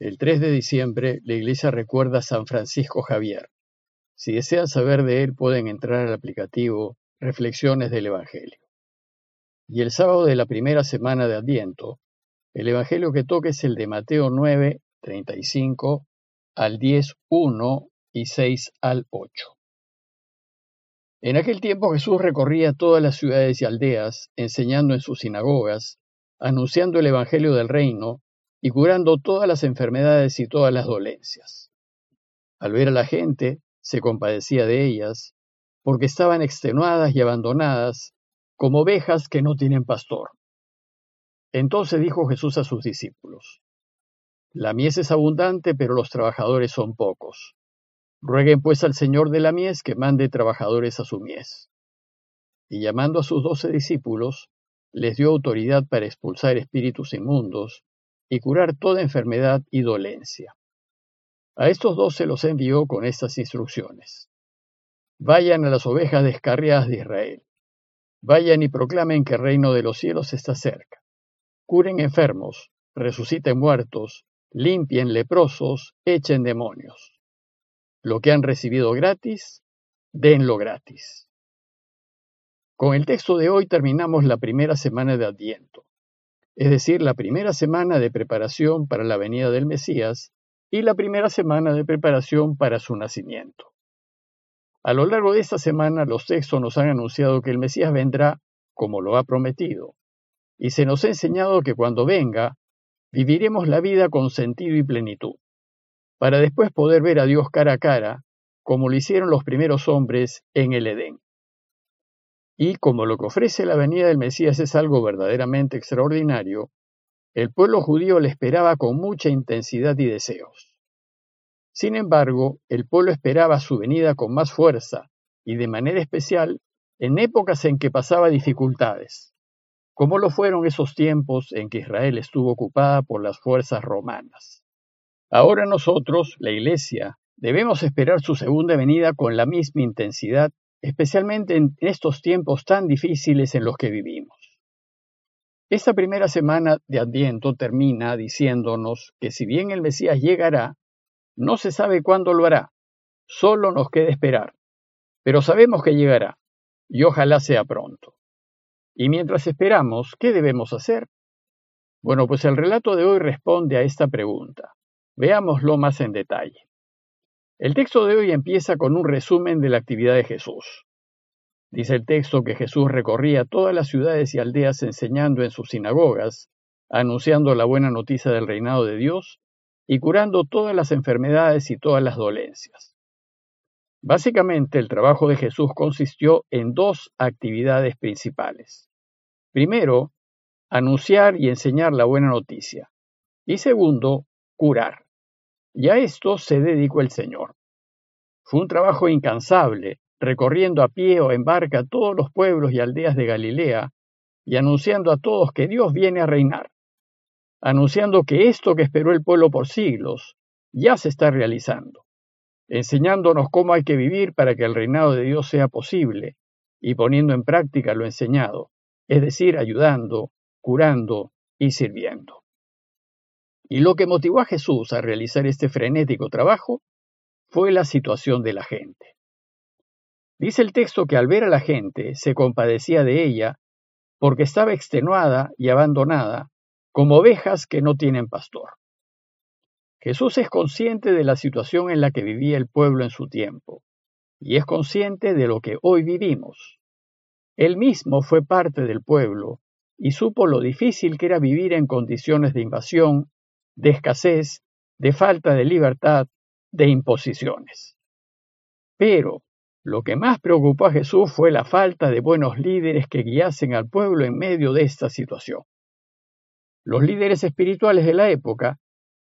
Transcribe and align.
El 0.00 0.16
3 0.16 0.40
de 0.40 0.50
diciembre, 0.50 1.20
la 1.24 1.34
iglesia 1.34 1.70
recuerda 1.70 2.20
a 2.20 2.22
San 2.22 2.46
Francisco 2.46 3.02
Javier. 3.02 3.50
Si 4.14 4.32
desean 4.32 4.66
saber 4.66 5.02
de 5.02 5.22
él, 5.22 5.34
pueden 5.34 5.68
entrar 5.68 6.06
al 6.06 6.14
aplicativo 6.14 6.96
Reflexiones 7.20 7.90
del 7.90 8.06
Evangelio. 8.06 8.58
Y 9.68 9.82
el 9.82 9.90
sábado 9.90 10.24
de 10.24 10.36
la 10.36 10.46
primera 10.46 10.84
semana 10.84 11.28
de 11.28 11.34
Adviento, 11.34 12.00
el 12.54 12.68
Evangelio 12.68 13.12
que 13.12 13.24
toca 13.24 13.50
es 13.50 13.62
el 13.62 13.74
de 13.74 13.88
Mateo 13.88 14.30
9, 14.30 14.80
35 15.02 16.06
al 16.56 16.78
10, 16.78 17.16
1 17.28 17.88
y 18.14 18.24
6 18.24 18.72
al 18.80 19.06
8. 19.10 19.30
En 21.20 21.36
aquel 21.36 21.60
tiempo 21.60 21.92
Jesús 21.92 22.18
recorría 22.22 22.72
todas 22.72 23.02
las 23.02 23.16
ciudades 23.16 23.60
y 23.60 23.66
aldeas, 23.66 24.30
enseñando 24.34 24.94
en 24.94 25.00
sus 25.00 25.18
sinagogas, 25.18 25.98
anunciando 26.38 26.98
el 26.98 27.06
Evangelio 27.06 27.52
del 27.52 27.68
reino 27.68 28.22
y 28.60 28.70
curando 28.70 29.18
todas 29.18 29.48
las 29.48 29.64
enfermedades 29.64 30.38
y 30.38 30.46
todas 30.46 30.72
las 30.72 30.86
dolencias. 30.86 31.70
Al 32.58 32.72
ver 32.72 32.88
a 32.88 32.92
la 32.92 33.06
gente, 33.06 33.62
se 33.80 34.00
compadecía 34.00 34.66
de 34.66 34.84
ellas, 34.84 35.34
porque 35.82 36.06
estaban 36.06 36.42
extenuadas 36.42 37.14
y 37.14 37.20
abandonadas, 37.22 38.12
como 38.56 38.80
ovejas 38.80 39.28
que 39.28 39.40
no 39.40 39.54
tienen 39.54 39.84
pastor. 39.84 40.32
Entonces 41.52 42.00
dijo 42.00 42.28
Jesús 42.28 42.58
a 42.58 42.64
sus 42.64 42.82
discípulos, 42.82 43.62
La 44.52 44.74
mies 44.74 44.98
es 44.98 45.10
abundante, 45.10 45.74
pero 45.74 45.94
los 45.94 46.10
trabajadores 46.10 46.70
son 46.70 46.94
pocos. 46.94 47.54
Rueguen 48.20 48.60
pues 48.60 48.84
al 48.84 48.92
Señor 48.92 49.30
de 49.30 49.40
la 49.40 49.52
mies 49.52 49.82
que 49.82 49.94
mande 49.94 50.28
trabajadores 50.28 51.00
a 51.00 51.04
su 51.04 51.18
mies. 51.20 51.70
Y 52.68 52.82
llamando 52.82 53.20
a 53.20 53.22
sus 53.22 53.42
doce 53.42 53.70
discípulos, 53.72 54.50
les 54.92 55.16
dio 55.16 55.30
autoridad 55.30 55.86
para 55.88 56.04
expulsar 56.04 56.58
espíritus 56.58 57.14
inmundos 57.14 57.84
y 58.30 58.38
curar 58.38 58.74
toda 58.76 59.02
enfermedad 59.02 59.62
y 59.70 59.82
dolencia. 59.82 60.54
A 61.56 61.68
estos 61.68 61.96
dos 61.96 62.14
se 62.14 62.26
los 62.26 62.44
envió 62.44 62.86
con 62.86 63.04
estas 63.04 63.36
instrucciones. 63.36 64.30
Vayan 65.18 65.64
a 65.64 65.70
las 65.70 65.84
ovejas 65.84 66.24
descarriadas 66.24 66.88
de 66.88 66.98
Israel. 66.98 67.42
Vayan 68.22 68.62
y 68.62 68.68
proclamen 68.68 69.24
que 69.24 69.34
el 69.34 69.40
reino 69.40 69.72
de 69.72 69.82
los 69.82 69.98
cielos 69.98 70.32
está 70.32 70.54
cerca. 70.54 71.02
Curen 71.66 71.98
enfermos, 71.98 72.70
resuciten 72.94 73.58
muertos, 73.58 74.24
limpien 74.52 75.12
leprosos, 75.12 75.94
echen 76.04 76.44
demonios. 76.44 77.20
Lo 78.02 78.20
que 78.20 78.30
han 78.30 78.42
recibido 78.42 78.92
gratis, 78.92 79.62
denlo 80.12 80.56
gratis. 80.56 81.28
Con 82.76 82.94
el 82.94 83.06
texto 83.06 83.36
de 83.36 83.50
hoy 83.50 83.66
terminamos 83.66 84.24
la 84.24 84.36
primera 84.38 84.76
semana 84.76 85.16
de 85.16 85.26
Adviento, 85.26 85.84
es 86.60 86.68
decir, 86.68 87.00
la 87.00 87.14
primera 87.14 87.54
semana 87.54 87.98
de 87.98 88.10
preparación 88.10 88.86
para 88.86 89.02
la 89.02 89.16
venida 89.16 89.50
del 89.50 89.64
Mesías 89.64 90.30
y 90.70 90.82
la 90.82 90.94
primera 90.94 91.30
semana 91.30 91.72
de 91.72 91.86
preparación 91.86 92.58
para 92.58 92.78
su 92.80 92.96
nacimiento. 92.96 93.72
A 94.84 94.92
lo 94.92 95.06
largo 95.06 95.32
de 95.32 95.40
esta 95.40 95.56
semana 95.56 96.04
los 96.04 96.26
textos 96.26 96.60
nos 96.60 96.76
han 96.76 96.90
anunciado 96.90 97.40
que 97.40 97.48
el 97.48 97.56
Mesías 97.56 97.94
vendrá 97.94 98.42
como 98.74 99.00
lo 99.00 99.16
ha 99.16 99.24
prometido, 99.24 99.94
y 100.58 100.68
se 100.68 100.84
nos 100.84 101.02
ha 101.04 101.08
enseñado 101.08 101.62
que 101.62 101.74
cuando 101.74 102.04
venga, 102.04 102.56
viviremos 103.10 103.66
la 103.66 103.80
vida 103.80 104.10
con 104.10 104.28
sentido 104.28 104.76
y 104.76 104.82
plenitud 104.82 105.36
para 106.18 106.40
después 106.40 106.70
poder 106.72 107.00
ver 107.00 107.20
a 107.20 107.24
Dios 107.24 107.48
cara 107.50 107.72
a 107.72 107.78
cara, 107.78 108.22
como 108.62 108.90
lo 108.90 108.96
hicieron 108.96 109.30
los 109.30 109.44
primeros 109.44 109.88
hombres 109.88 110.44
en 110.52 110.74
el 110.74 110.86
Edén. 110.86 111.20
Y 112.62 112.74
como 112.74 113.06
lo 113.06 113.16
que 113.16 113.24
ofrece 113.24 113.64
la 113.64 113.74
venida 113.74 114.08
del 114.08 114.18
Mesías 114.18 114.58
es 114.58 114.74
algo 114.74 115.02
verdaderamente 115.02 115.78
extraordinario, 115.78 116.70
el 117.32 117.50
pueblo 117.54 117.80
judío 117.80 118.20
le 118.20 118.28
esperaba 118.28 118.76
con 118.76 118.98
mucha 118.98 119.30
intensidad 119.30 119.98
y 119.98 120.04
deseos. 120.04 120.76
Sin 121.72 121.96
embargo, 121.96 122.58
el 122.68 122.86
pueblo 122.86 123.12
esperaba 123.12 123.60
su 123.60 123.78
venida 123.78 124.14
con 124.14 124.34
más 124.34 124.52
fuerza 124.52 125.08
y 125.42 125.56
de 125.56 125.68
manera 125.68 126.02
especial 126.02 126.60
en 126.98 127.18
épocas 127.18 127.64
en 127.64 127.78
que 127.78 127.90
pasaba 127.90 128.28
dificultades, 128.28 129.32
como 129.94 130.18
lo 130.18 130.28
fueron 130.28 130.66
esos 130.66 130.94
tiempos 130.94 131.52
en 131.52 131.70
que 131.70 131.78
Israel 131.78 132.18
estuvo 132.18 132.52
ocupada 132.52 133.00
por 133.00 133.22
las 133.22 133.40
fuerzas 133.40 133.80
romanas. 133.80 134.62
Ahora 135.30 135.64
nosotros, 135.64 136.36
la 136.38 136.50
Iglesia, 136.50 137.16
debemos 137.38 137.82
esperar 137.82 138.20
su 138.20 138.34
segunda 138.34 138.76
venida 138.76 139.14
con 139.14 139.34
la 139.38 139.46
misma 139.46 139.80
intensidad, 139.80 140.52
especialmente 140.82 141.56
en 141.56 141.76
estos 141.78 142.22
tiempos 142.22 142.64
tan 142.64 142.86
difíciles 142.86 143.54
en 143.54 143.64
los 143.64 143.76
que 143.76 143.90
vivimos. 143.90 144.36
Esta 145.68 145.94
primera 145.94 146.26
semana 146.26 146.78
de 146.88 146.98
Adviento 146.98 147.54
termina 147.54 148.16
diciéndonos 148.16 149.12
que 149.20 149.30
si 149.30 149.46
bien 149.46 149.70
el 149.70 149.82
Mesías 149.82 150.20
llegará, 150.20 150.74
no 151.36 151.56
se 151.56 151.70
sabe 151.70 152.02
cuándo 152.02 152.34
lo 152.34 152.46
hará, 152.46 152.72
solo 153.26 153.70
nos 153.70 153.88
queda 153.88 154.08
esperar, 154.08 154.54
pero 155.22 155.42
sabemos 155.42 155.82
que 155.82 155.94
llegará, 155.94 156.38
y 156.88 157.04
ojalá 157.04 157.38
sea 157.38 157.64
pronto. 157.64 158.14
Y 158.94 159.08
mientras 159.08 159.46
esperamos, 159.46 160.16
¿qué 160.18 160.32
debemos 160.32 160.72
hacer? 160.72 161.06
Bueno, 162.02 162.26
pues 162.26 162.44
el 162.44 162.56
relato 162.56 162.96
de 162.96 163.04
hoy 163.04 163.18
responde 163.18 163.76
a 163.76 163.82
esta 163.82 164.08
pregunta. 164.08 164.72
Veámoslo 165.16 165.76
más 165.76 166.00
en 166.00 166.12
detalle. 166.12 166.69
El 167.62 167.74
texto 167.74 168.06
de 168.06 168.16
hoy 168.16 168.32
empieza 168.32 168.78
con 168.78 168.96
un 168.96 169.06
resumen 169.06 169.60
de 169.60 169.68
la 169.68 169.76
actividad 169.76 170.14
de 170.14 170.24
Jesús. 170.24 170.86
Dice 171.70 171.96
el 171.96 172.06
texto 172.06 172.42
que 172.42 172.54
Jesús 172.54 172.90
recorría 172.90 173.44
todas 173.44 173.74
las 173.74 173.88
ciudades 173.88 174.34
y 174.34 174.38
aldeas 174.38 174.82
enseñando 174.82 175.42
en 175.42 175.50
sus 175.50 175.68
sinagogas, 175.68 176.48
anunciando 176.88 177.54
la 177.54 177.66
buena 177.66 177.90
noticia 177.90 178.32
del 178.32 178.46
reinado 178.46 178.86
de 178.86 178.96
Dios 178.96 179.40
y 179.86 179.98
curando 179.98 180.44
todas 180.44 180.74
las 180.74 180.90
enfermedades 180.90 181.70
y 181.70 181.76
todas 181.76 182.02
las 182.02 182.16
dolencias. 182.16 182.96
Básicamente 184.00 184.78
el 184.78 184.88
trabajo 184.88 185.28
de 185.28 185.36
Jesús 185.36 185.70
consistió 185.74 186.46
en 186.50 186.72
dos 186.72 187.12
actividades 187.18 187.94
principales. 187.98 188.88
Primero, 189.52 190.12
anunciar 190.70 191.38
y 191.38 191.50
enseñar 191.50 191.92
la 191.92 192.06
buena 192.06 192.28
noticia. 192.28 192.90
Y 193.44 193.58
segundo, 193.58 194.24
curar. 194.56 195.04
Y 195.72 195.88
a 195.88 195.98
esto 195.98 196.38
se 196.38 196.60
dedicó 196.60 197.00
el 197.00 197.10
Señor. 197.10 197.54
Fue 198.42 198.60
un 198.60 198.68
trabajo 198.68 199.08
incansable, 199.08 199.98
recorriendo 200.18 200.82
a 200.82 200.88
pie 200.88 201.20
o 201.20 201.32
en 201.32 201.44
barca 201.44 201.84
todos 201.84 202.14
los 202.16 202.30
pueblos 202.32 202.72
y 202.72 202.80
aldeas 202.80 203.16
de 203.16 203.26
Galilea 203.26 203.90
y 204.44 204.56
anunciando 204.56 205.12
a 205.12 205.16
todos 205.16 205.52
que 205.52 205.68
Dios 205.68 205.92
viene 205.92 206.20
a 206.20 206.26
reinar, 206.26 206.70
anunciando 207.60 208.24
que 208.24 208.48
esto 208.48 208.74
que 208.74 208.82
esperó 208.82 209.12
el 209.12 209.22
pueblo 209.22 209.50
por 209.50 209.68
siglos 209.68 210.36
ya 210.72 210.96
se 210.96 211.08
está 211.08 211.30
realizando, 211.30 212.04
enseñándonos 212.68 213.48
cómo 213.50 213.72
hay 213.72 213.84
que 213.84 213.96
vivir 213.96 214.34
para 214.34 214.54
que 214.54 214.64
el 214.64 214.74
reinado 214.74 215.14
de 215.14 215.22
Dios 215.22 215.48
sea 215.48 215.68
posible 215.68 216.36
y 216.80 216.94
poniendo 216.94 217.34
en 217.34 217.44
práctica 217.44 217.94
lo 217.94 218.04
enseñado, 218.04 218.70
es 219.08 219.20
decir, 219.20 219.58
ayudando, 219.58 220.30
curando 220.60 221.32
y 221.58 221.72
sirviendo. 221.72 222.42
Y 223.72 223.80
lo 223.80 223.94
que 223.94 224.08
motivó 224.08 224.40
a 224.40 224.46
Jesús 224.46 224.92
a 224.92 225.00
realizar 225.00 225.46
este 225.46 225.68
frenético 225.68 226.28
trabajo 226.28 226.82
fue 227.50 227.70
la 227.70 227.84
situación 227.84 228.42
de 228.42 228.52
la 228.52 228.64
gente. 228.64 229.14
Dice 230.40 230.62
el 230.62 230.72
texto 230.72 231.06
que 231.06 231.16
al 231.16 231.28
ver 231.28 231.44
a 231.44 231.48
la 231.48 231.60
gente 231.60 232.16
se 232.16 232.34
compadecía 232.34 233.04
de 233.04 233.22
ella 233.22 233.60
porque 234.18 234.42
estaba 234.42 234.72
extenuada 234.72 235.52
y 235.56 235.68
abandonada 235.68 236.48
como 236.90 237.18
ovejas 237.18 237.68
que 237.68 237.80
no 237.80 237.94
tienen 237.94 238.26
pastor. 238.26 238.70
Jesús 240.00 240.38
es 240.38 240.48
consciente 240.48 241.12
de 241.12 241.22
la 241.22 241.36
situación 241.36 241.90
en 241.90 242.00
la 242.00 242.10
que 242.10 242.24
vivía 242.24 242.56
el 242.56 242.66
pueblo 242.66 243.04
en 243.04 243.10
su 243.10 243.28
tiempo 243.28 243.84
y 244.40 244.56
es 244.56 244.64
consciente 244.64 245.32
de 245.32 245.46
lo 245.46 245.60
que 245.60 245.76
hoy 245.80 246.02
vivimos. 246.02 246.80
Él 247.56 247.76
mismo 247.76 248.22
fue 248.22 248.44
parte 248.44 248.82
del 248.82 249.00
pueblo 249.00 249.60
y 249.96 250.10
supo 250.10 250.48
lo 250.48 250.58
difícil 250.58 251.18
que 251.18 251.26
era 251.26 251.38
vivir 251.38 251.72
en 251.72 251.86
condiciones 251.86 252.52
de 252.52 252.62
invasión 252.62 253.30
de 253.80 253.90
escasez, 253.90 254.62
de 254.98 255.12
falta 255.12 255.54
de 255.54 255.64
libertad, 255.64 256.26
de 256.70 256.88
imposiciones. 256.88 257.96
Pero 258.98 259.42
lo 259.82 260.02
que 260.02 260.16
más 260.16 260.38
preocupó 260.38 260.86
a 260.86 260.92
Jesús 260.92 261.32
fue 261.32 261.50
la 261.50 261.64
falta 261.64 262.10
de 262.10 262.20
buenos 262.20 262.58
líderes 262.58 263.06
que 263.06 263.22
guiasen 263.22 263.74
al 263.74 263.88
pueblo 263.88 264.26
en 264.26 264.36
medio 264.36 264.74
de 264.74 264.82
esta 264.82 265.08
situación. 265.08 265.62
Los 266.84 267.02
líderes 267.02 267.42
espirituales 267.42 268.04
de 268.04 268.12
la 268.12 268.28
época 268.28 268.78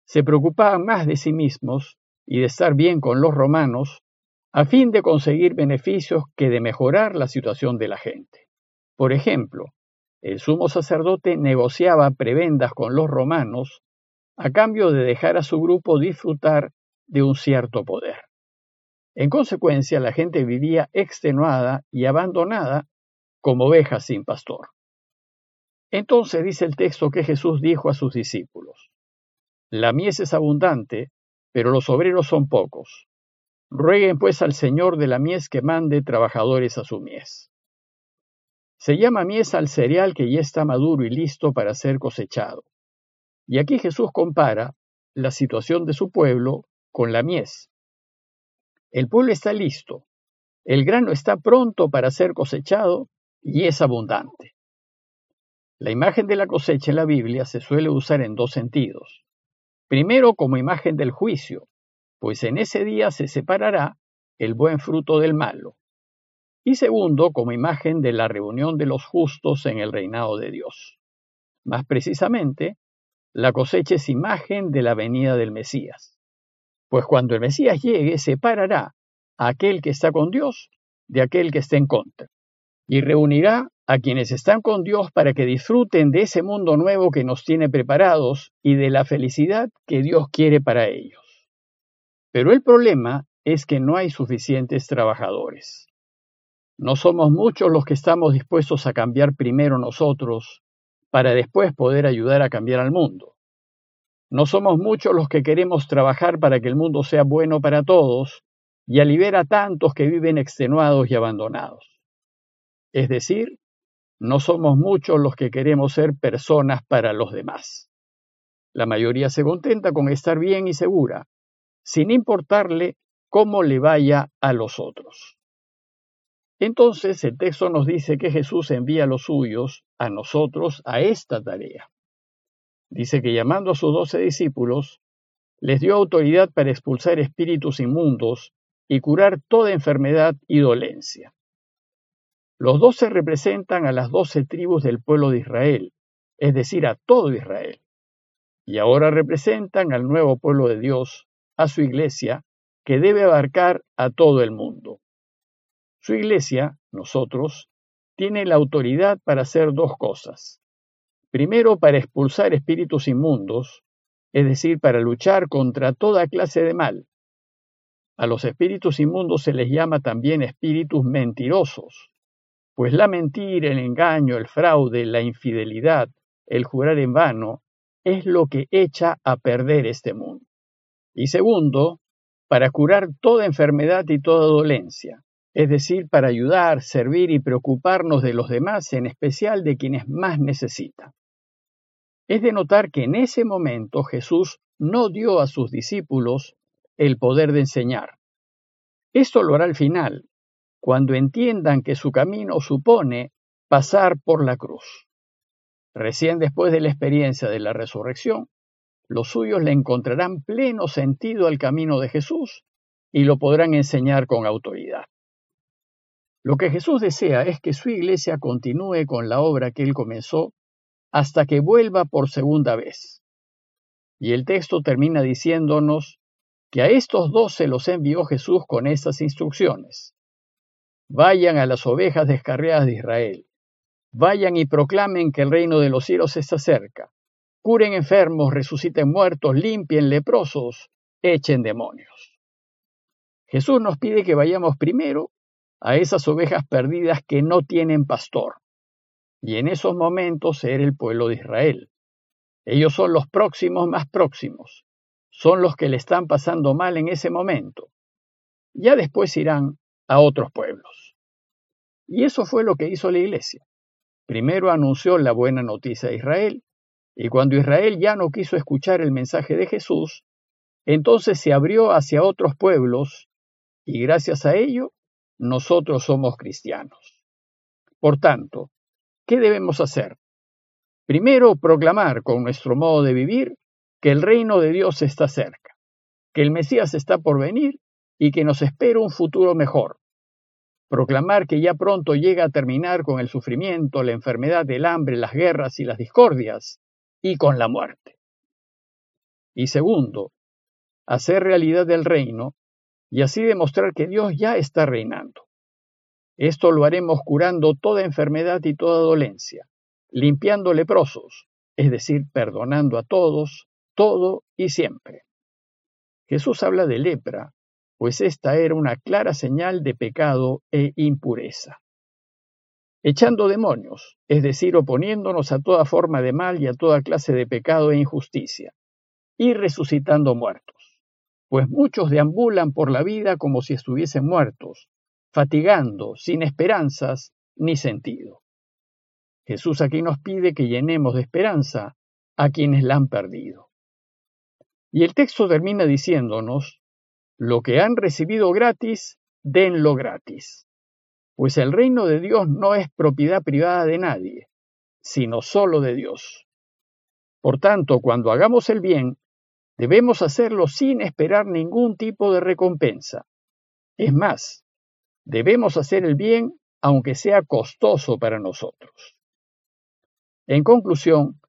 se 0.05 0.23
preocupaban 0.23 0.85
más 0.85 1.07
de 1.07 1.17
sí 1.17 1.33
mismos 1.33 1.97
y 2.27 2.41
de 2.41 2.47
estar 2.47 2.75
bien 2.75 3.01
con 3.01 3.23
los 3.23 3.33
romanos 3.33 4.03
a 4.53 4.67
fin 4.67 4.91
de 4.91 5.01
conseguir 5.01 5.55
beneficios 5.55 6.25
que 6.37 6.51
de 6.51 6.61
mejorar 6.61 7.17
la 7.17 7.27
situación 7.27 7.79
de 7.79 7.89
la 7.89 7.97
gente. 7.97 8.49
Por 8.97 9.15
ejemplo, 9.15 9.73
el 10.21 10.39
sumo 10.39 10.69
sacerdote 10.69 11.39
negociaba 11.39 12.11
prebendas 12.11 12.73
con 12.75 12.95
los 12.95 13.09
romanos 13.09 13.81
a 14.37 14.51
cambio 14.51 14.91
de 14.91 15.05
dejar 15.05 15.37
a 15.37 15.43
su 15.43 15.61
grupo 15.61 15.99
disfrutar 15.99 16.73
de 17.07 17.23
un 17.23 17.35
cierto 17.35 17.85
poder. 17.85 18.17
En 19.15 19.29
consecuencia, 19.29 20.01
la 20.01 20.13
gente 20.13 20.45
vivía 20.45 20.89
extenuada 20.93 21.85
y 21.91 22.07
abandonada 22.07 22.87
como 23.41 23.67
ovejas 23.67 24.07
sin 24.07 24.25
pastor. 24.25 24.69
Entonces 25.91 26.43
dice 26.45 26.65
el 26.65 26.77
texto 26.77 27.11
que 27.11 27.23
Jesús 27.23 27.61
dijo 27.61 27.91
a 27.91 27.95
sus 27.95 28.15
discípulos, 28.15 28.91
La 29.71 29.93
mies 29.93 30.21
es 30.21 30.33
abundante, 30.33 31.11
pero 31.53 31.71
los 31.71 31.91
obreros 31.91 32.27
son 32.27 32.49
pocos. 32.49 33.09
Rueguen 33.71 34.19
pues 34.19 34.41
al 34.41 34.55
Señor 34.55 34.97
de 34.97 35.07
la 35.07 35.19
mies 35.19 35.51
que 35.51 35.61
mande 35.61 36.03
trabajadores 36.03 36.79
a 36.79 36.85
su 36.85 37.01
mies. 37.01 37.51
Se 38.79 38.97
llama 38.97 39.25
mies 39.25 39.55
al 39.55 39.69
cereal 39.69 40.15
que 40.15 40.31
ya 40.31 40.41
está 40.41 40.65
maduro 40.65 41.05
y 41.05 41.11
listo 41.11 41.53
para 41.53 41.75
ser 41.75 41.99
cosechado. 41.99 42.65
Y 43.47 43.59
aquí 43.59 43.79
Jesús 43.79 44.11
compara 44.13 44.75
la 45.15 45.31
situación 45.31 45.85
de 45.85 45.93
su 45.93 46.11
pueblo 46.11 46.67
con 46.91 47.13
la 47.13 47.23
mies. 47.23 47.71
El 48.91 49.09
pueblo 49.09 49.33
está 49.33 49.53
listo, 49.53 50.07
el 50.65 50.85
grano 50.85 51.11
está 51.11 51.37
pronto 51.37 51.91
para 51.91 52.11
ser 52.11 52.35
cosechado 52.35 53.09
y 53.43 53.65
es 53.65 53.83
abundante. 53.83 54.55
La 55.79 55.91
imagen 55.91 56.29
de 56.29 56.37
la 56.37 56.47
cosecha 56.47 56.93
en 56.93 56.97
la 56.97 57.05
Biblia 57.05 57.45
se 57.45 57.61
suele 57.61 57.91
usar 57.91 58.21
en 58.21 58.37
dos 58.37 58.53
sentidos. 58.53 59.25
Primero 59.89 60.35
como 60.35 60.57
imagen 60.57 60.97
del 60.97 61.11
juicio, 61.11 61.67
pues 62.21 62.45
en 62.45 62.59
ese 62.59 62.85
día 62.85 63.11
se 63.11 63.27
separará 63.27 63.99
el 64.39 64.55
buen 64.55 64.79
fruto 64.79 65.19
del 65.19 65.35
malo. 65.35 65.75
Y 66.65 66.77
segundo 66.77 67.33
como 67.33 67.51
imagen 67.51 68.01
de 68.01 68.13
la 68.13 68.29
reunión 68.29 68.79
de 68.79 68.87
los 68.87 69.05
justos 69.05 69.67
en 69.67 69.81
el 69.81 69.91
reinado 69.91 70.37
de 70.37 70.53
Dios. 70.53 71.01
Más 71.65 71.85
precisamente, 71.85 72.77
la 73.35 73.53
cosecha 73.53 73.95
es 73.95 74.09
imagen 74.09 74.71
de 74.71 74.83
la 74.83 74.95
venida 74.95 75.37
del 75.37 75.53
Mesías. 75.53 76.19
Pues 76.89 77.07
cuando 77.07 77.35
el 77.35 77.41
Mesías 77.41 77.81
llegue, 77.83 78.19
separará 78.19 78.95
a 79.39 79.49
aquel 79.49 79.81
que 79.81 79.91
está 79.91 80.13
con 80.13 80.31
Dios 80.31 80.69
de 81.09 81.23
aquel 81.23 81.51
que 81.51 81.59
está 81.59 81.77
en 81.77 81.87
contra. 81.87 82.29
Y 82.87 83.01
reunirá 83.01 83.69
a 83.87 83.99
quienes 83.99 84.33
están 84.33 84.61
con 84.61 84.83
Dios 84.83 85.11
para 85.13 85.33
que 85.35 85.47
disfruten 85.47 86.11
de 86.11 86.23
ese 86.23 86.43
mundo 86.43 86.77
nuevo 86.77 87.11
que 87.11 87.25
nos 87.25 87.45
tiene 87.45 87.69
preparados 87.69 88.53
y 88.63 88.75
de 88.75 88.91
la 88.91 89.05
felicidad 89.05 89.69
que 89.87 90.03
Dios 90.03 90.27
quiere 90.31 90.61
para 90.61 90.89
ellos. 90.89 91.49
Pero 92.33 92.53
el 92.53 92.63
problema 92.63 93.25
es 93.45 93.67
que 93.67 93.81
no 93.81 93.97
hay 93.97 94.11
suficientes 94.11 94.87
trabajadores. 94.87 95.87
No 96.79 96.97
somos 96.97 97.31
muchos 97.31 97.71
los 97.71 97.85
que 97.85 97.95
estamos 97.95 98.33
dispuestos 98.33 98.87
a 98.87 98.93
cambiar 98.93 99.35
primero 99.35 99.79
nosotros 99.79 100.63
para 101.13 101.35
después 101.35 101.75
poder 101.75 102.07
ayudar 102.07 102.41
a 102.41 102.49
cambiar 102.49 102.81
al 102.81 102.91
mundo. 102.91 103.35
No 104.31 104.47
somos 104.47 104.79
muchos 104.79 105.15
los 105.15 105.29
que 105.29 105.43
queremos 105.43 105.87
trabajar 105.87 106.39
para 106.39 106.59
que 106.59 106.69
el 106.69 106.75
mundo 106.75 107.03
sea 107.03 107.23
bueno 107.23 107.61
para 107.61 107.83
todos 107.83 108.43
y 108.87 108.99
aliviar 108.99 109.37
a 109.37 109.45
tantos 109.45 109.93
que 109.93 110.07
viven 110.07 110.39
extenuados 110.39 111.11
y 111.11 111.15
abandonados. 111.15 112.01
Es 112.95 113.11
decir, 113.11 113.59
no 114.19 114.41
somos 114.41 114.79
muchos 114.79 115.21
los 115.21 115.35
que 115.37 115.51
queremos 115.51 115.93
ser 115.93 116.15
personas 116.19 116.81
para 116.89 117.13
los 117.13 117.31
demás. 117.31 117.91
La 118.73 118.87
mayoría 118.87 119.29
se 119.29 119.45
contenta 119.45 119.93
con 119.93 120.09
estar 120.09 120.39
bien 120.39 120.67
y 120.67 120.73
segura, 120.73 121.27
sin 121.85 122.11
importarle 122.11 122.97
cómo 123.29 123.63
le 123.63 123.79
vaya 123.81 124.29
a 124.41 124.55
los 124.55 124.81
otros. 124.81 125.37
Entonces 126.59 127.23
el 127.25 127.37
texto 127.37 127.69
nos 127.69 127.87
dice 127.87 128.17
que 128.17 128.31
Jesús 128.31 128.71
envía 128.71 129.05
a 129.05 129.07
los 129.07 129.25
suyos, 129.25 129.85
a 130.03 130.11
nosotros, 130.11 130.83
a 130.85 131.01
esta 131.01 131.41
tarea. 131.41 131.89
Dice 132.91 133.23
que 133.23 133.33
llamando 133.33 133.71
a 133.71 133.77
sus 133.77 133.95
doce 133.95 134.19
discípulos, 134.19 135.01
les 135.61 135.81
dio 135.81 135.95
autoridad 135.95 136.51
para 136.51 136.73
expulsar 136.73 137.21
espíritus 137.21 137.79
inmundos 137.79 138.53
y 138.89 138.99
curar 138.99 139.39
toda 139.47 139.71
enfermedad 139.71 140.35
y 140.49 140.59
dolencia. 140.59 141.33
Los 142.59 142.81
doce 142.81 143.11
representan 143.11 143.87
a 143.87 143.93
las 143.93 144.11
doce 144.11 144.45
tribus 144.45 144.83
del 144.83 145.01
pueblo 145.01 145.31
de 145.31 145.39
Israel, 145.39 145.93
es 146.37 146.53
decir, 146.53 146.85
a 146.85 146.97
todo 147.07 147.33
Israel. 147.33 147.81
Y 148.67 148.79
ahora 148.79 149.13
representan 149.13 149.93
al 149.93 150.09
nuevo 150.09 150.37
pueblo 150.37 150.67
de 150.67 150.81
Dios, 150.81 151.29
a 151.57 151.69
su 151.69 151.81
iglesia, 151.81 152.43
que 152.85 152.99
debe 152.99 153.23
abarcar 153.23 153.85
a 153.97 154.11
todo 154.11 154.43
el 154.43 154.51
mundo. 154.51 154.99
Su 156.01 156.15
iglesia, 156.15 156.77
nosotros, 156.91 157.69
tiene 158.23 158.47
la 158.47 158.55
autoridad 158.55 159.19
para 159.25 159.43
hacer 159.43 159.73
dos 159.73 159.97
cosas. 159.99 160.61
Primero, 161.33 161.81
para 161.81 161.99
expulsar 161.99 162.55
espíritus 162.55 163.09
inmundos, 163.09 163.83
es 164.33 164.47
decir, 164.47 164.79
para 164.79 165.01
luchar 165.01 165.49
contra 165.49 165.93
toda 165.93 166.29
clase 166.29 166.63
de 166.63 166.73
mal. 166.73 167.09
A 168.17 168.29
los 168.29 168.45
espíritus 168.45 169.01
inmundos 169.01 169.43
se 169.43 169.53
les 169.53 169.69
llama 169.69 169.99
también 169.99 170.43
espíritus 170.43 171.03
mentirosos, 171.03 172.11
pues 172.77 172.93
la 172.93 173.09
mentira, 173.09 173.73
el 173.73 173.81
engaño, 173.81 174.37
el 174.37 174.47
fraude, 174.47 175.05
la 175.05 175.21
infidelidad, 175.21 176.09
el 176.47 176.63
jurar 176.63 177.01
en 177.01 177.13
vano, 177.13 177.65
es 178.05 178.25
lo 178.25 178.47
que 178.47 178.69
echa 178.71 179.17
a 179.25 179.37
perder 179.37 179.85
este 179.85 180.15
mundo. 180.15 180.47
Y 181.13 181.27
segundo, 181.27 181.99
para 182.47 182.71
curar 182.71 183.09
toda 183.21 183.47
enfermedad 183.47 184.05
y 184.07 184.21
toda 184.21 184.47
dolencia, 184.47 185.25
es 185.55 185.69
decir, 185.69 186.09
para 186.09 186.29
ayudar, 186.29 186.83
servir 186.83 187.31
y 187.31 187.39
preocuparnos 187.39 188.23
de 188.23 188.33
los 188.33 188.49
demás, 188.49 188.93
en 188.93 189.07
especial 189.07 189.65
de 189.65 189.77
quienes 189.77 190.09
más 190.09 190.39
necesitan. 190.39 191.13
Es 192.29 192.41
de 192.41 192.53
notar 192.53 192.91
que 192.91 193.05
en 193.05 193.15
ese 193.15 193.45
momento 193.45 194.03
Jesús 194.03 194.61
no 194.79 195.11
dio 195.11 195.41
a 195.41 195.47
sus 195.47 195.71
discípulos 195.71 196.55
el 196.97 197.19
poder 197.19 197.53
de 197.53 197.61
enseñar. 197.61 198.19
Esto 199.13 199.43
lo 199.43 199.55
hará 199.55 199.65
al 199.65 199.75
final, 199.75 200.25
cuando 200.81 201.15
entiendan 201.15 201.83
que 201.83 201.97
su 201.97 202.11
camino 202.13 202.61
supone 202.61 203.33
pasar 203.69 204.19
por 204.19 204.45
la 204.45 204.57
cruz. 204.57 205.07
Recién 205.95 206.39
después 206.39 206.73
de 206.73 206.81
la 206.81 206.89
experiencia 206.89 207.49
de 207.49 207.61
la 207.61 207.75
resurrección, 207.75 208.49
los 209.09 209.29
suyos 209.29 209.63
le 209.63 209.73
encontrarán 209.73 210.43
pleno 210.43 210.89
sentido 210.89 211.47
al 211.47 211.59
camino 211.59 212.01
de 212.01 212.09
Jesús 212.09 212.65
y 213.13 213.25
lo 213.25 213.37
podrán 213.37 213.75
enseñar 213.75 214.27
con 214.27 214.47
autoridad. 214.47 215.05
Lo 216.45 216.57
que 216.57 216.71
Jesús 216.71 217.01
desea 217.01 217.43
es 217.43 217.61
que 217.61 217.73
su 217.73 217.91
iglesia 217.91 218.39
continúe 218.39 219.07
con 219.07 219.29
la 219.29 219.41
obra 219.41 219.71
que 219.71 219.83
él 219.83 219.95
comenzó 219.95 220.53
hasta 221.13 221.47
que 221.47 221.61
vuelva 221.61 222.05
por 222.05 222.31
segunda 222.31 222.75
vez. 222.75 223.23
Y 224.19 224.33
el 224.33 224.45
texto 224.45 224.83
termina 224.83 225.23
diciéndonos 225.23 226.19
que 226.71 226.83
a 226.83 226.89
estos 226.89 227.31
dos 227.31 227.55
se 227.55 227.69
los 227.69 227.87
envió 227.89 228.25
Jesús 228.25 228.65
con 228.67 228.87
estas 228.87 229.21
instrucciones. 229.21 230.15
Vayan 231.09 231.59
a 231.59 231.67
las 231.67 231.87
ovejas 231.87 232.27
descarriadas 232.27 232.87
de 232.87 232.95
Israel. 232.95 233.47
Vayan 234.13 234.57
y 234.57 234.65
proclamen 234.65 235.33
que 235.33 235.43
el 235.43 235.51
reino 235.51 235.79
de 235.79 235.91
los 235.91 236.07
cielos 236.07 236.37
está 236.37 236.59
cerca. 236.59 237.13
Curen 237.63 237.93
enfermos, 237.93 238.53
resuciten 238.53 239.13
muertos, 239.13 239.55
limpien 239.55 240.09
leprosos, 240.09 240.91
echen 241.23 241.63
demonios. 241.63 242.39
Jesús 243.47 243.81
nos 243.81 243.99
pide 243.99 244.25
que 244.25 244.35
vayamos 244.35 244.77
primero 244.77 245.31
a 245.85 245.97
esas 245.97 246.29
ovejas 246.29 246.65
perdidas 246.69 247.23
que 247.27 247.43
no 247.43 247.63
tienen 247.63 248.05
pastor. 248.05 248.55
Y 249.43 249.57
en 249.57 249.67
esos 249.67 249.97
momentos 249.97 250.63
era 250.63 250.85
el 250.85 250.95
pueblo 250.95 251.27
de 251.27 251.35
Israel. 251.35 251.91
Ellos 252.65 252.95
son 252.95 253.13
los 253.13 253.27
próximos 253.27 253.89
más 253.89 254.09
próximos. 254.09 254.85
Son 255.31 255.61
los 255.61 255.75
que 255.75 255.89
le 255.89 255.97
están 255.97 256.29
pasando 256.29 256.75
mal 256.75 256.97
en 256.97 257.09
ese 257.09 257.31
momento. 257.31 257.89
Ya 258.73 258.95
después 258.95 259.37
irán 259.37 259.79
a 260.07 260.21
otros 260.21 260.53
pueblos. 260.53 261.17
Y 262.07 262.25
eso 262.25 262.47
fue 262.47 262.63
lo 262.63 262.77
que 262.77 262.89
hizo 262.89 263.11
la 263.11 263.19
iglesia. 263.19 263.67
Primero 264.27 264.71
anunció 264.71 265.19
la 265.19 265.33
buena 265.33 265.65
noticia 265.65 266.11
a 266.11 266.13
Israel, 266.13 266.63
y 267.17 267.29
cuando 267.29 267.57
Israel 267.57 267.99
ya 267.99 268.15
no 268.15 268.31
quiso 268.31 268.57
escuchar 268.57 269.01
el 269.01 269.11
mensaje 269.11 269.57
de 269.57 269.67
Jesús, 269.67 270.23
entonces 270.87 271.41
se 271.41 271.53
abrió 271.53 271.91
hacia 271.91 272.23
otros 272.23 272.55
pueblos, 272.57 273.29
y 273.85 274.01
gracias 274.03 274.47
a 274.47 274.55
ello 274.55 274.93
nosotros 275.43 276.05
somos 276.05 276.37
cristianos. 276.37 277.21
Por 277.99 278.19
tanto, 278.19 278.71
¿qué 279.27 279.41
debemos 279.41 279.81
hacer? 279.81 280.17
Primero, 281.05 281.57
proclamar 281.57 282.23
con 282.23 282.45
nuestro 282.45 282.77
modo 282.77 283.03
de 283.03 283.13
vivir 283.13 283.57
que 284.01 284.13
el 284.13 284.23
reino 284.23 284.61
de 284.61 284.71
Dios 284.71 285.03
está 285.03 285.27
cerca, 285.27 285.75
que 286.33 286.43
el 286.43 286.53
Mesías 286.53 286.95
está 286.95 287.19
por 287.19 287.41
venir 287.41 287.81
y 288.19 288.31
que 288.31 288.45
nos 288.45 288.63
espera 288.63 289.01
un 289.01 289.11
futuro 289.11 289.57
mejor. 289.57 289.99
Proclamar 290.89 291.49
que 291.49 291.61
ya 291.61 291.75
pronto 291.75 292.15
llega 292.15 292.45
a 292.45 292.51
terminar 292.51 293.03
con 293.03 293.19
el 293.19 293.29
sufrimiento, 293.29 294.05
la 294.05 294.13
enfermedad, 294.13 294.71
el 294.71 294.85
hambre, 294.85 295.17
las 295.17 295.33
guerras 295.33 295.81
y 295.81 295.85
las 295.85 295.99
discordias, 295.99 296.79
y 297.21 297.37
con 297.37 297.59
la 297.59 297.67
muerte. 297.67 298.17
Y 299.57 299.67
segundo, 299.67 300.31
hacer 301.05 301.43
realidad 301.43 301.85
del 301.85 302.05
reino 302.05 302.55
y 303.13 303.21
así 303.21 303.43
demostrar 303.43 303.93
que 303.93 304.07
Dios 304.07 304.33
ya 304.39 304.57
está 304.57 304.87
reinando. 304.87 305.43
Esto 306.39 306.73
lo 306.73 306.87
haremos 306.87 307.21
curando 307.23 307.75
toda 307.75 308.05
enfermedad 308.05 308.61
y 308.65 308.75
toda 308.75 309.01
dolencia, 309.01 309.69
limpiando 310.11 310.73
leprosos, 310.73 311.47
es 311.77 311.91
decir, 311.91 312.23
perdonando 312.33 312.97
a 312.97 313.03
todos, 313.03 313.69
todo 313.95 314.45
y 314.57 314.71
siempre. 314.71 315.25
Jesús 316.27 316.63
habla 316.63 316.87
de 316.87 317.01
lepra, 317.01 317.53
pues 317.99 318.23
esta 318.23 318.57
era 318.57 318.75
una 318.75 318.97
clara 318.97 319.35
señal 319.35 319.83
de 319.83 319.95
pecado 319.95 320.63
e 320.73 320.93
impureza. 320.97 321.83
Echando 323.03 323.47
demonios, 323.47 324.17
es 324.27 324.43
decir, 324.43 324.75
oponiéndonos 324.75 325.53
a 325.53 325.59
toda 325.59 325.85
forma 325.85 326.23
de 326.23 326.33
mal 326.33 326.63
y 326.63 326.67
a 326.67 326.73
toda 326.73 327.03
clase 327.03 327.35
de 327.35 327.47
pecado 327.47 327.93
e 327.93 327.99
injusticia, 327.99 328.73
y 329.37 329.53
resucitando 329.53 330.35
muertos, 330.35 330.92
pues 331.53 331.69
muchos 331.69 332.09
deambulan 332.09 332.73
por 332.73 332.91
la 332.91 333.03
vida 333.03 333.37
como 333.37 333.61
si 333.61 333.75
estuviesen 333.75 334.25
muertos, 334.25 334.89
fatigando, 335.35 336.15
sin 336.17 336.43
esperanzas 336.43 337.35
ni 337.57 337.77
sentido. 337.77 338.41
Jesús 339.47 339.83
aquí 339.83 340.01
nos 340.01 340.19
pide 340.19 340.55
que 340.55 340.69
llenemos 340.69 341.15
de 341.15 341.21
esperanza 341.21 341.95
a 342.39 342.49
quienes 342.49 342.85
la 342.85 342.95
han 342.95 343.09
perdido. 343.09 343.69
Y 344.91 345.05
el 345.05 345.13
texto 345.13 345.47
termina 345.47 345.85
diciéndonos, 345.85 346.81
lo 347.37 347.61
que 347.61 347.83
han 347.83 347.97
recibido 347.97 348.51
gratis, 348.53 349.19
denlo 349.43 349.95
gratis, 349.95 350.67
pues 351.37 351.59
el 351.59 351.73
reino 351.73 352.07
de 352.07 352.21
Dios 352.21 352.49
no 352.49 352.75
es 352.75 352.89
propiedad 352.97 353.43
privada 353.43 353.85
de 353.85 353.99
nadie, 353.99 354.47
sino 355.03 355.43
solo 355.43 355.83
de 355.83 355.97
Dios. 355.97 356.47
Por 357.43 357.59
tanto, 357.59 358.01
cuando 358.01 358.33
hagamos 358.33 358.71
el 358.71 358.81
bien, 358.81 359.19
debemos 359.83 360.23
hacerlo 360.23 360.69
sin 360.69 361.01
esperar 361.01 361.45
ningún 361.45 361.97
tipo 361.97 362.33
de 362.33 362.39
recompensa. 362.39 363.27
Es 363.99 364.13
más, 364.13 364.65
debemos 365.25 365.77
hacer 365.77 366.05
el 366.05 366.15
bien 366.15 366.53
aunque 366.81 367.17
sea 367.17 367.43
costoso 367.43 368.17
para 368.17 368.39
nosotros. 368.39 369.17
En 370.47 370.63
conclusión, 370.63 371.41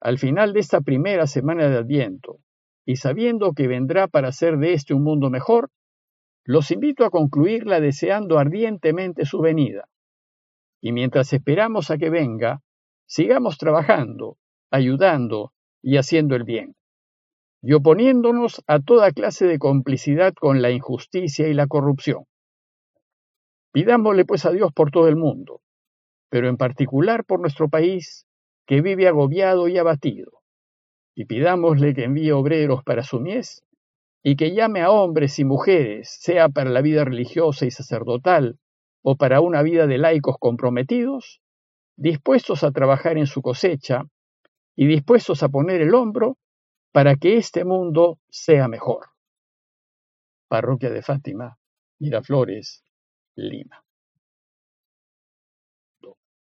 al 0.00 0.18
final 0.18 0.54
de 0.54 0.60
esta 0.60 0.80
primera 0.80 1.26
semana 1.26 1.68
de 1.68 1.76
Adviento, 1.76 2.38
y 2.86 2.96
sabiendo 2.96 3.52
que 3.52 3.68
vendrá 3.68 4.08
para 4.08 4.28
hacer 4.28 4.56
de 4.56 4.72
este 4.72 4.94
un 4.94 5.04
mundo 5.04 5.28
mejor, 5.28 5.68
los 6.44 6.70
invito 6.70 7.04
a 7.04 7.10
concluirla 7.10 7.78
deseando 7.78 8.38
ardientemente 8.38 9.26
su 9.26 9.40
venida. 9.40 9.86
Y 10.80 10.92
mientras 10.92 11.30
esperamos 11.34 11.90
a 11.90 11.98
que 11.98 12.08
venga, 12.08 12.62
sigamos 13.04 13.58
trabajando, 13.58 14.38
ayudando 14.70 15.52
y 15.82 15.98
haciendo 15.98 16.36
el 16.36 16.44
bien, 16.44 16.74
y 17.62 17.72
oponiéndonos 17.74 18.62
a 18.66 18.80
toda 18.80 19.12
clase 19.12 19.46
de 19.46 19.58
complicidad 19.58 20.34
con 20.34 20.60
la 20.60 20.70
injusticia 20.70 21.48
y 21.48 21.54
la 21.54 21.66
corrupción. 21.68 22.24
Pidámosle 23.72 24.24
pues 24.24 24.44
a 24.44 24.50
Dios 24.50 24.72
por 24.72 24.90
todo 24.90 25.08
el 25.08 25.16
mundo, 25.16 25.62
pero 26.28 26.48
en 26.48 26.56
particular 26.56 27.24
por 27.24 27.40
nuestro 27.40 27.68
país, 27.68 28.26
que 28.66 28.80
vive 28.80 29.08
agobiado 29.08 29.68
y 29.68 29.78
abatido 29.78 30.42
y 31.14 31.26
pidámosle 31.26 31.94
que 31.94 32.04
envíe 32.04 32.30
obreros 32.30 32.82
para 32.84 33.02
su 33.02 33.20
mies 33.20 33.62
y 34.22 34.36
que 34.36 34.54
llame 34.54 34.82
a 34.82 34.90
hombres 34.90 35.38
y 35.38 35.44
mujeres, 35.44 36.16
sea 36.20 36.48
para 36.48 36.70
la 36.70 36.80
vida 36.80 37.04
religiosa 37.04 37.66
y 37.66 37.70
sacerdotal 37.70 38.58
o 39.02 39.16
para 39.16 39.40
una 39.40 39.62
vida 39.62 39.86
de 39.86 39.98
laicos 39.98 40.36
comprometidos, 40.38 41.40
dispuestos 41.96 42.62
a 42.62 42.70
trabajar 42.70 43.18
en 43.18 43.26
su 43.26 43.42
cosecha 43.42 44.04
y 44.76 44.86
dispuestos 44.86 45.42
a 45.42 45.48
poner 45.48 45.82
el 45.82 45.94
hombro 45.94 46.38
para 46.92 47.16
que 47.16 47.38
este 47.38 47.64
mundo 47.64 48.18
sea 48.28 48.68
mejor. 48.68 49.08
Parroquia 50.48 50.90
de 50.90 51.02
Fátima, 51.02 51.58
Miraflores, 51.98 52.84
Lima. 53.34 53.84